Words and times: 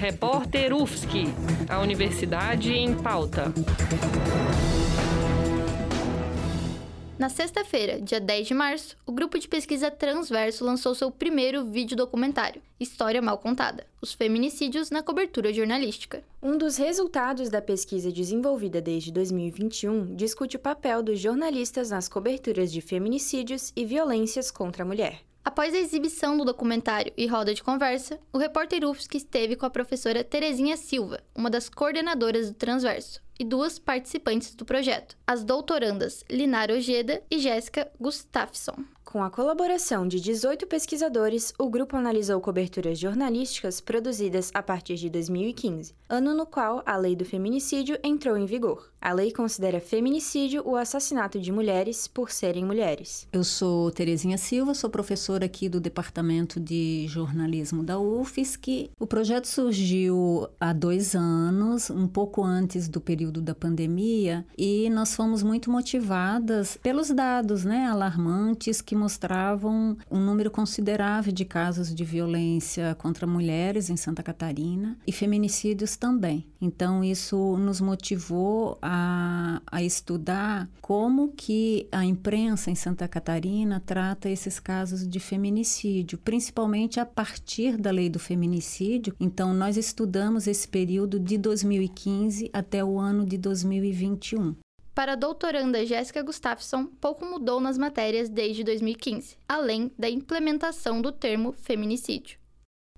Repórter 0.00 0.72
UFSC, 0.72 1.24
a 1.68 1.78
Universidade 1.78 2.72
em 2.72 2.94
Pauta. 2.94 3.52
Na 7.18 7.28
sexta-feira, 7.28 8.00
dia 8.00 8.18
10 8.18 8.48
de 8.48 8.54
março, 8.54 8.96
o 9.04 9.12
grupo 9.12 9.38
de 9.38 9.46
pesquisa 9.46 9.90
Transverso 9.90 10.64
lançou 10.64 10.94
seu 10.94 11.10
primeiro 11.10 11.66
vídeo 11.66 11.98
documentário, 11.98 12.62
História 12.80 13.20
Mal 13.20 13.36
Contada: 13.36 13.86
Os 14.00 14.14
Feminicídios 14.14 14.90
na 14.90 15.02
Cobertura 15.02 15.52
Jornalística. 15.52 16.22
Um 16.42 16.56
dos 16.56 16.78
resultados 16.78 17.50
da 17.50 17.60
pesquisa 17.60 18.10
desenvolvida 18.10 18.80
desde 18.80 19.12
2021 19.12 20.16
discute 20.16 20.56
o 20.56 20.60
papel 20.60 21.02
dos 21.02 21.20
jornalistas 21.20 21.90
nas 21.90 22.08
coberturas 22.08 22.72
de 22.72 22.80
feminicídios 22.80 23.70
e 23.76 23.84
violências 23.84 24.50
contra 24.50 24.82
a 24.82 24.86
mulher. 24.86 25.20
Após 25.42 25.74
a 25.74 25.78
exibição 25.78 26.36
do 26.36 26.44
documentário 26.44 27.12
e 27.16 27.26
roda 27.26 27.54
de 27.54 27.62
conversa, 27.62 28.20
o 28.32 28.38
repórter 28.38 28.84
UFSC 28.84 29.16
esteve 29.16 29.56
com 29.56 29.64
a 29.64 29.70
professora 29.70 30.22
Terezinha 30.22 30.76
Silva, 30.76 31.20
uma 31.34 31.48
das 31.48 31.68
coordenadoras 31.68 32.50
do 32.50 32.54
Transverso, 32.54 33.22
e 33.38 33.44
duas 33.44 33.78
participantes 33.78 34.54
do 34.54 34.66
projeto, 34.66 35.16
as 35.26 35.42
doutorandas 35.42 36.22
Linara 36.28 36.74
Ojeda 36.74 37.22
e 37.30 37.38
Jéssica 37.38 37.90
Gustafsson. 37.98 38.84
Com 39.10 39.24
a 39.24 39.28
colaboração 39.28 40.06
de 40.06 40.20
18 40.20 40.68
pesquisadores, 40.68 41.52
o 41.58 41.68
grupo 41.68 41.96
analisou 41.96 42.40
coberturas 42.40 42.96
jornalísticas 42.96 43.80
produzidas 43.80 44.52
a 44.54 44.62
partir 44.62 44.94
de 44.94 45.10
2015, 45.10 45.92
ano 46.08 46.32
no 46.32 46.46
qual 46.46 46.80
a 46.86 46.96
lei 46.96 47.16
do 47.16 47.24
feminicídio 47.24 47.98
entrou 48.04 48.36
em 48.36 48.46
vigor. 48.46 48.88
A 49.00 49.12
lei 49.12 49.32
considera 49.32 49.80
feminicídio 49.80 50.62
o 50.64 50.76
assassinato 50.76 51.40
de 51.40 51.50
mulheres 51.50 52.06
por 52.06 52.30
serem 52.30 52.64
mulheres. 52.64 53.26
Eu 53.32 53.42
sou 53.42 53.90
Terezinha 53.90 54.36
Silva, 54.36 54.74
sou 54.74 54.90
professora 54.90 55.46
aqui 55.46 55.70
do 55.70 55.80
Departamento 55.80 56.60
de 56.60 57.06
Jornalismo 57.08 57.82
da 57.82 57.98
UFSC. 57.98 58.90
O 59.00 59.06
projeto 59.06 59.46
surgiu 59.46 60.46
há 60.60 60.72
dois 60.74 61.14
anos, 61.16 61.88
um 61.88 62.06
pouco 62.06 62.44
antes 62.44 62.88
do 62.88 63.00
período 63.00 63.40
da 63.40 63.54
pandemia, 63.54 64.46
e 64.56 64.90
nós 64.90 65.14
fomos 65.14 65.42
muito 65.42 65.70
motivadas 65.70 66.78
pelos 66.82 67.08
dados 67.10 67.64
né, 67.64 67.86
alarmantes 67.86 68.82
que 68.82 68.99
mostravam 69.00 69.96
um 70.10 70.20
número 70.20 70.50
considerável 70.50 71.32
de 71.32 71.44
casos 71.44 71.94
de 71.94 72.04
violência 72.04 72.94
contra 72.96 73.26
mulheres 73.26 73.88
em 73.88 73.96
Santa 73.96 74.22
Catarina 74.22 74.98
e 75.06 75.12
feminicídios 75.12 75.96
também. 75.96 76.46
Então, 76.60 77.02
isso 77.02 77.56
nos 77.56 77.80
motivou 77.80 78.78
a, 78.82 79.62
a 79.66 79.82
estudar 79.82 80.68
como 80.82 81.32
que 81.34 81.88
a 81.90 82.04
imprensa 82.04 82.70
em 82.70 82.74
Santa 82.74 83.08
Catarina 83.08 83.80
trata 83.80 84.28
esses 84.28 84.60
casos 84.60 85.08
de 85.08 85.18
feminicídio, 85.18 86.18
principalmente 86.18 87.00
a 87.00 87.06
partir 87.06 87.78
da 87.78 87.90
lei 87.90 88.10
do 88.10 88.18
feminicídio. 88.18 89.14
Então, 89.18 89.54
nós 89.54 89.78
estudamos 89.78 90.46
esse 90.46 90.68
período 90.68 91.18
de 91.18 91.38
2015 91.38 92.50
até 92.52 92.84
o 92.84 92.98
ano 92.98 93.24
de 93.24 93.38
2021. 93.38 94.54
Para 95.00 95.12
a 95.12 95.16
doutoranda 95.16 95.86
Jéssica 95.86 96.22
Gustafsson, 96.22 96.84
pouco 97.00 97.24
mudou 97.24 97.58
nas 97.58 97.78
matérias 97.78 98.28
desde 98.28 98.62
2015, 98.62 99.38
além 99.48 99.90
da 99.98 100.10
implementação 100.10 101.00
do 101.00 101.10
termo 101.10 101.52
feminicídio. 101.52 102.38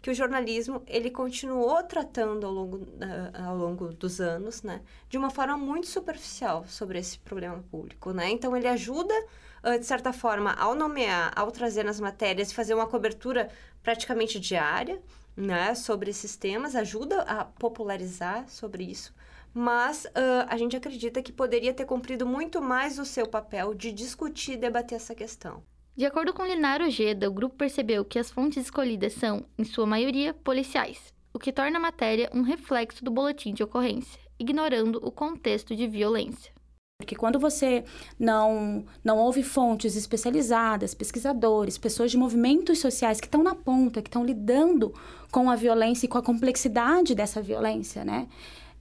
Que 0.02 0.10
o 0.10 0.14
jornalismo 0.14 0.82
ele 0.88 1.12
continuou 1.12 1.80
tratando 1.84 2.44
ao 2.44 2.52
longo, 2.52 2.78
uh, 2.78 3.46
ao 3.46 3.56
longo 3.56 3.92
dos 3.92 4.20
anos, 4.20 4.64
né, 4.64 4.82
de 5.08 5.16
uma 5.16 5.30
forma 5.30 5.56
muito 5.56 5.86
superficial 5.86 6.64
sobre 6.66 6.98
esse 6.98 7.20
problema 7.20 7.62
público, 7.70 8.10
né? 8.10 8.30
Então 8.30 8.56
ele 8.56 8.66
ajuda, 8.66 9.14
uh, 9.62 9.78
de 9.78 9.86
certa 9.86 10.12
forma, 10.12 10.54
ao 10.54 10.74
nomear, 10.74 11.32
ao 11.36 11.52
trazer 11.52 11.84
nas 11.84 12.00
matérias, 12.00 12.52
fazer 12.52 12.74
uma 12.74 12.88
cobertura 12.88 13.48
praticamente 13.80 14.40
diária, 14.40 15.00
né, 15.36 15.74
sobre 15.74 16.10
esses 16.10 16.36
temas, 16.36 16.74
ajuda 16.74 17.22
a 17.22 17.44
popularizar 17.44 18.48
sobre 18.48 18.84
isso 18.84 19.12
mas 19.54 20.04
uh, 20.06 20.46
a 20.48 20.56
gente 20.56 20.76
acredita 20.76 21.22
que 21.22 21.32
poderia 21.32 21.74
ter 21.74 21.84
cumprido 21.84 22.24
muito 22.24 22.62
mais 22.62 22.98
o 22.98 23.04
seu 23.04 23.26
papel 23.26 23.74
de 23.74 23.92
discutir 23.92 24.52
e 24.52 24.56
debater 24.56 24.96
essa 24.96 25.14
questão. 25.14 25.62
De 25.94 26.06
acordo 26.06 26.32
com 26.32 26.44
Linaro 26.44 26.86
Ojeda, 26.86 27.28
o 27.28 27.32
grupo 27.32 27.56
percebeu 27.56 28.04
que 28.04 28.18
as 28.18 28.30
fontes 28.30 28.64
escolhidas 28.64 29.12
são, 29.12 29.44
em 29.58 29.64
sua 29.64 29.84
maioria, 29.84 30.32
policiais, 30.32 31.12
o 31.34 31.38
que 31.38 31.52
torna 31.52 31.78
a 31.78 31.82
matéria 31.82 32.30
um 32.32 32.40
reflexo 32.40 33.04
do 33.04 33.10
boletim 33.10 33.52
de 33.52 33.62
ocorrência, 33.62 34.20
ignorando 34.38 34.98
o 35.06 35.12
contexto 35.12 35.76
de 35.76 35.86
violência. 35.86 36.52
Porque 37.02 37.16
quando 37.16 37.38
você 37.38 37.84
não, 38.18 38.84
não 39.04 39.18
ouve 39.18 39.42
fontes 39.42 39.96
especializadas, 39.96 40.94
pesquisadores, 40.94 41.78
pessoas 41.78 42.10
de 42.10 42.16
movimentos 42.16 42.78
sociais 42.78 43.20
que 43.20 43.26
estão 43.26 43.42
na 43.42 43.54
ponta, 43.54 44.00
que 44.00 44.08
estão 44.08 44.24
lidando 44.24 44.94
com 45.30 45.50
a 45.50 45.56
violência 45.56 46.06
e 46.06 46.08
com 46.08 46.18
a 46.18 46.22
complexidade 46.22 47.14
dessa 47.14 47.42
violência, 47.42 48.04
né? 48.04 48.28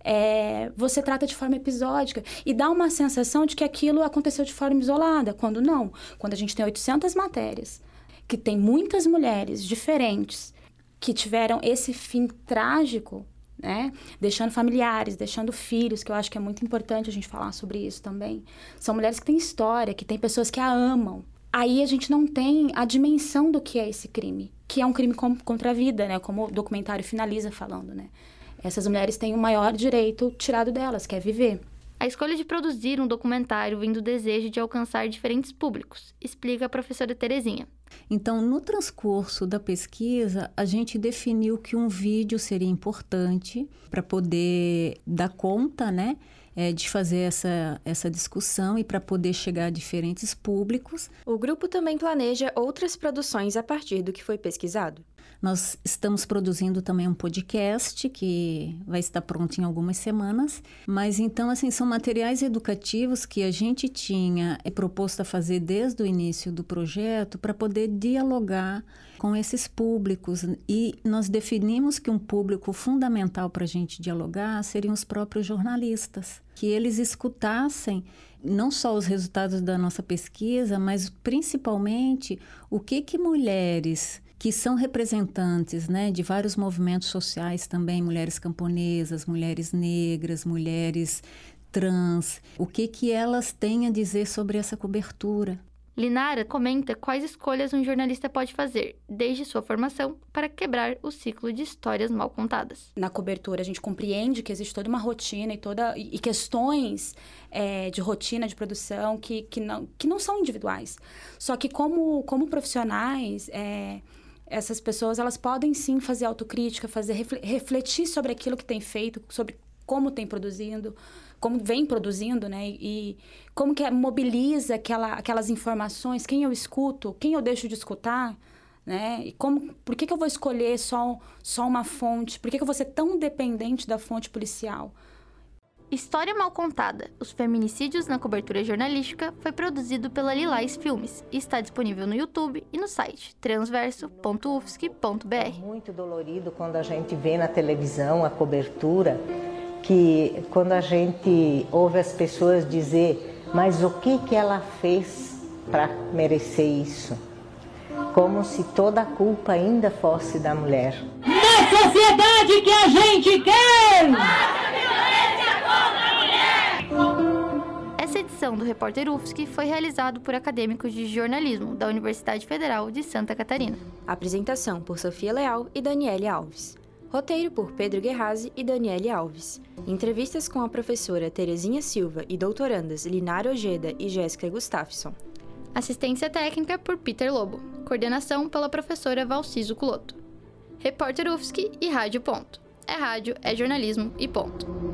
é, 0.04 0.72
você 0.76 1.02
trata 1.02 1.26
de 1.26 1.36
forma 1.36 1.56
episódica 1.56 2.24
e 2.46 2.54
dá 2.54 2.70
uma 2.70 2.90
sensação 2.90 3.46
de 3.46 3.56
que 3.56 3.64
aquilo 3.64 4.04
aconteceu 4.04 4.44
de 4.46 4.54
forma 4.54 4.80
isolada, 4.80 5.34
quando 5.34 5.62
não. 5.62 5.92
Quando 6.18 6.34
a 6.34 6.38
gente 6.38 6.56
tem 6.56 6.66
800 6.66 7.16
matérias, 7.16 7.82
que 8.28 8.38
tem 8.38 8.58
muitas 8.58 9.06
mulheres 9.06 9.64
diferentes 9.64 10.54
que 11.00 11.14
tiveram 11.14 11.60
esse 11.64 11.94
fim 11.94 12.28
trágico, 12.28 13.26
né? 13.62 13.92
Deixando 14.20 14.52
familiares, 14.52 15.16
deixando 15.16 15.52
filhos, 15.52 16.04
que 16.04 16.12
eu 16.12 16.16
acho 16.16 16.32
que 16.32 16.38
é 16.38 16.42
muito 16.42 16.64
importante 16.64 17.10
a 17.10 17.14
gente 17.14 17.28
falar 17.28 17.52
sobre 17.52 17.80
isso 17.80 18.02
também. 18.02 18.44
São 18.80 18.96
mulheres 18.96 19.20
que 19.20 19.26
têm 19.26 19.38
história, 19.38 19.94
que 19.94 20.06
têm 20.06 20.18
pessoas 20.18 20.50
que 20.50 20.60
a 20.60 20.72
amam. 20.72 21.24
Aí 21.54 21.84
a 21.84 21.86
gente 21.86 22.10
não 22.10 22.26
tem 22.26 22.72
a 22.74 22.86
dimensão 22.86 23.52
do 23.52 23.62
que 23.62 23.78
é 23.78 23.90
esse 23.90 24.08
crime, 24.08 24.52
que 24.68 24.82
é 24.82 24.86
um 24.86 24.94
crime 24.94 25.14
contra 25.14 25.72
a 25.72 25.74
vida, 25.74 26.08
né? 26.08 26.18
Como 26.18 26.46
o 26.46 26.52
documentário 26.52 27.04
finaliza 27.04 27.52
falando, 27.52 27.94
né? 27.94 28.10
essas 28.64 28.88
mulheres 28.88 29.18
têm 29.18 29.34
o 29.34 29.38
maior 29.38 29.74
direito 29.74 30.32
tirado 30.38 30.72
delas, 30.72 31.08
que 31.08 31.16
é 31.16 31.20
viver. 31.20 31.60
A 32.00 32.08
escolha 32.08 32.36
de 32.36 32.46
produzir 32.46 33.00
um 33.00 33.08
documentário 33.08 33.78
vem 33.80 33.92
do 33.92 34.02
desejo 34.02 34.50
de 34.50 34.60
alcançar 34.60 35.08
diferentes 35.08 35.52
públicos, 35.52 36.16
explica 36.22 36.66
a 36.66 36.70
professora 36.70 37.14
Terezinha. 37.14 37.68
Então, 38.10 38.42
no 38.42 38.60
transcurso 38.62 39.46
da 39.46 39.60
pesquisa, 39.60 40.52
a 40.56 40.66
gente 40.66 40.98
definiu 40.98 41.58
que 41.58 41.76
um 41.76 41.88
vídeo 41.88 42.38
seria 42.38 42.68
importante 42.68 43.68
para 43.90 44.04
poder 44.04 45.00
dar 45.06 45.30
conta, 45.30 45.92
né, 45.92 46.18
é, 46.56 46.72
de 46.72 46.90
fazer 46.90 47.20
essa, 47.20 47.82
essa 47.86 48.10
discussão 48.10 48.78
e 48.78 48.84
para 48.84 49.00
poder 49.00 49.34
chegar 49.34 49.68
a 49.68 49.70
diferentes 49.70 50.34
públicos. 50.34 51.10
O 51.26 51.38
grupo 51.38 51.68
também 51.68 51.98
planeja 51.98 52.52
outras 52.56 52.96
produções 52.96 53.56
a 53.56 53.64
partir 53.64 54.02
do 54.02 54.12
que 54.12 54.24
foi 54.24 54.38
pesquisado. 54.38 55.04
Nós 55.42 55.78
estamos 55.84 56.26
produzindo 56.26 56.82
também 56.82 57.08
um 57.08 57.14
podcast 57.14 58.08
que 58.10 58.80
vai 58.86 59.00
estar 59.00 59.22
pronto 59.22 59.60
em 59.60 59.64
algumas 59.64 59.98
semanas. 59.98 60.62
Mas 60.86 61.20
então, 61.20 61.50
assim, 61.50 61.72
são 61.72 61.88
materiais 61.88 62.42
educativos 62.42 63.26
que 63.26 63.44
a 63.44 63.52
gente 63.52 63.90
tinha 63.90 64.58
é 64.64 64.70
proposto 64.70 65.22
a 65.22 65.26
fazer 65.26 65.60
desde 65.60 66.04
o 66.04 66.06
início 66.06 66.52
do 66.52 66.64
projeto 66.64 67.38
para 67.38 67.54
poder 67.54 67.88
dialogar 67.88 68.84
com 69.18 69.36
esses 69.36 69.68
públicos. 69.68 70.46
E 70.68 70.96
nós 71.04 71.30
definimos 71.30 72.00
que 72.00 72.10
um 72.10 72.20
público 72.20 72.74
fundamental 72.74 73.50
para 73.50 73.64
a 73.64 73.68
gente 73.68 74.02
dialogar 74.02 74.64
seriam 74.64 74.94
os 74.94 75.04
próprios 75.04 75.46
jornalistas, 75.46 76.42
que 76.56 76.66
eles 76.68 76.98
escutassem 76.98 78.04
não 78.44 78.72
só 78.72 78.96
os 78.96 79.06
resultados 79.06 79.62
da 79.62 79.78
nossa 79.78 80.02
pesquisa, 80.02 80.80
mas 80.80 81.10
principalmente 81.10 82.40
o 82.70 82.80
que 82.80 83.02
que 83.02 83.18
mulheres 83.18 84.22
que 84.42 84.52
são 84.52 84.74
representantes 84.74 85.88
né, 85.88 86.10
de 86.10 86.24
vários 86.24 86.56
movimentos 86.56 87.10
sociais 87.10 87.68
também, 87.68 88.02
mulheres 88.02 88.40
camponesas, 88.40 89.28
mulheres 89.28 89.72
negras, 89.72 90.46
mulheres 90.46 91.22
trans, 91.72 92.42
o 92.58 92.66
que, 92.66 92.88
que 92.88 93.12
elas 93.12 93.52
têm 93.52 93.86
a 93.86 93.92
dizer 93.92 94.26
sobre 94.26 94.58
essa 94.58 94.76
cobertura. 94.76 95.60
Linara 95.96 96.44
comenta 96.44 96.96
quais 96.96 97.24
escolhas 97.24 97.72
um 97.72 97.84
jornalista 97.84 98.28
pode 98.28 98.52
fazer, 98.52 98.98
desde 99.08 99.46
sua 99.46 99.62
formação, 99.62 100.18
para 100.34 100.50
quebrar 100.50 100.98
o 101.04 101.12
ciclo 101.12 101.54
de 101.54 101.62
histórias 101.62 102.10
mal 102.10 102.32
contadas. 102.32 102.92
Na 102.96 103.12
cobertura, 103.12 103.62
a 103.62 103.64
gente 103.64 103.80
compreende 103.80 104.42
que 104.42 104.52
existe 104.52 104.74
toda 104.74 104.90
uma 104.90 104.98
rotina 104.98 105.54
e, 105.54 105.58
toda, 105.58 105.96
e 105.96 106.18
questões 106.18 107.14
é, 107.52 107.92
de 107.92 108.02
rotina 108.02 108.48
de 108.48 108.56
produção 108.56 109.20
que, 109.20 109.44
que, 109.44 109.60
não, 109.60 109.88
que 110.00 110.08
não 110.08 110.18
são 110.18 110.40
individuais. 110.40 110.98
Só 111.38 111.56
que, 111.56 111.70
como, 111.70 112.24
como 112.24 112.48
profissionais, 112.48 113.48
é, 113.54 114.02
essas 114.52 114.80
pessoas 114.80 115.18
elas 115.18 115.38
podem 115.38 115.74
sim 115.74 116.00
fazer 116.00 116.26
autocrítica, 116.26 116.88
fazer 116.88 117.14
refletir 117.42 118.06
sobre 118.06 118.32
aquilo 118.32 118.58
que 118.58 118.66
tem 118.66 118.82
feito, 118.82 119.22
sobre 119.30 119.56
como 119.86 120.12
tem 120.12 120.28
produzindo, 120.28 120.96
como 121.40 121.60
vem 121.64 121.86
produzindo, 121.86 122.48
né? 122.48 122.70
E, 122.70 123.18
como 123.56 123.74
que 123.74 123.84
é, 123.84 123.90
mobiliza 123.90 124.76
aquela, 124.76 125.14
aquelas 125.14 125.50
informações, 125.50 126.26
quem 126.26 126.44
eu 126.44 126.52
escuto, 126.52 127.16
quem 127.20 127.34
eu 127.34 127.42
deixo 127.42 127.68
de 127.68 127.74
escutar, 127.74 128.38
né? 128.86 129.22
E 129.26 129.32
como, 129.34 129.74
por 129.86 129.96
que, 129.96 130.06
que 130.06 130.14
eu 130.14 130.18
vou 130.18 130.28
escolher 130.28 130.78
só, 130.78 131.18
só 131.42 131.68
uma 131.68 131.84
fonte? 131.84 132.40
Por 132.40 132.52
que, 132.52 132.58
que 132.58 132.64
eu 132.64 132.68
vou 132.68 132.76
ser 132.76 132.86
tão 132.86 133.18
dependente 133.18 133.88
da 133.88 133.98
fonte 133.98 134.30
policial? 134.30 134.94
História 135.92 136.34
Mal 136.34 136.50
Contada: 136.52 137.12
Os 137.20 137.34
Feminicídios 137.34 138.08
na 138.08 138.18
Cobertura 138.18 138.64
Jornalística 138.64 139.34
foi 139.42 139.52
produzido 139.52 140.10
pela 140.10 140.34
Lilás 140.34 140.78
Filmes 140.78 141.22
e 141.30 141.38
está 141.38 141.60
disponível 141.60 142.08
no 142.08 142.16
YouTube 142.16 142.64
e 142.72 142.78
no 142.78 142.88
site 142.88 143.36
transverso.ufsc.br. 143.42 145.60
Muito 145.60 145.92
dolorido 145.92 146.50
quando 146.50 146.78
a 146.78 146.82
gente 146.82 147.14
vê 147.14 147.38
na 147.38 147.50
televisão 147.50 148.24
a 148.24 148.30
cobertura, 148.30 149.20
que 149.84 150.46
quando 150.50 150.72
a 150.72 150.80
gente 150.80 151.68
ouve 151.74 152.00
as 152.00 152.14
pessoas 152.14 152.66
dizer, 152.70 153.44
mas 153.54 153.84
o 153.84 153.90
que, 153.90 154.18
que 154.20 154.34
ela 154.34 154.62
fez 154.80 155.42
para 155.70 155.90
merecer 156.14 156.66
isso? 156.66 157.20
Como 158.14 158.46
se 158.46 158.64
toda 158.64 159.02
a 159.02 159.06
culpa 159.06 159.52
ainda 159.52 159.92
fosse 159.92 160.40
da 160.40 160.56
mulher. 160.56 161.04
Na 161.20 161.70
sociedade 161.70 162.62
que 162.62 162.72
a 162.72 162.88
gente 162.88 163.42
quer! 163.42 164.61
Edição 168.42 168.58
do 168.58 168.66
Repórter 168.66 169.08
UFSC 169.08 169.46
foi 169.46 169.66
realizado 169.66 170.20
por 170.20 170.34
acadêmicos 170.34 170.92
de 170.94 171.06
jornalismo 171.06 171.76
da 171.76 171.88
Universidade 171.88 172.48
Federal 172.48 172.90
de 172.90 173.04
Santa 173.04 173.36
Catarina. 173.36 173.78
Apresentação 174.08 174.82
por 174.82 174.98
Sofia 174.98 175.32
Leal 175.32 175.68
e 175.76 175.80
Daniele 175.80 176.28
Alves. 176.28 176.76
Roteiro 177.12 177.52
por 177.52 177.72
Pedro 177.74 178.02
Guerrazi 178.02 178.52
e 178.58 178.64
Daniele 178.64 179.12
Alves. 179.12 179.62
Entrevistas 179.86 180.48
com 180.48 180.60
a 180.60 180.68
professora 180.68 181.30
Terezinha 181.30 181.84
Silva 181.84 182.26
e 182.28 182.36
doutorandas 182.36 183.06
Linara 183.06 183.52
Ojeda 183.52 183.94
e 184.00 184.10
Jéssica 184.10 184.50
Gustafsson. 184.50 185.14
Assistência 185.76 186.28
técnica 186.28 186.80
por 186.80 186.98
Peter 186.98 187.32
Lobo. 187.32 187.60
Coordenação 187.86 188.50
pela 188.50 188.70
professora 188.70 189.24
Valciso 189.24 189.76
Culoto. 189.76 190.16
Repórter 190.80 191.32
UFSC 191.32 191.74
e 191.80 191.90
Rádio 191.90 192.22
Ponto. 192.22 192.60
É 192.88 192.94
rádio, 192.94 193.36
é 193.44 193.56
jornalismo 193.56 194.12
e 194.18 194.28
ponto. 194.28 194.91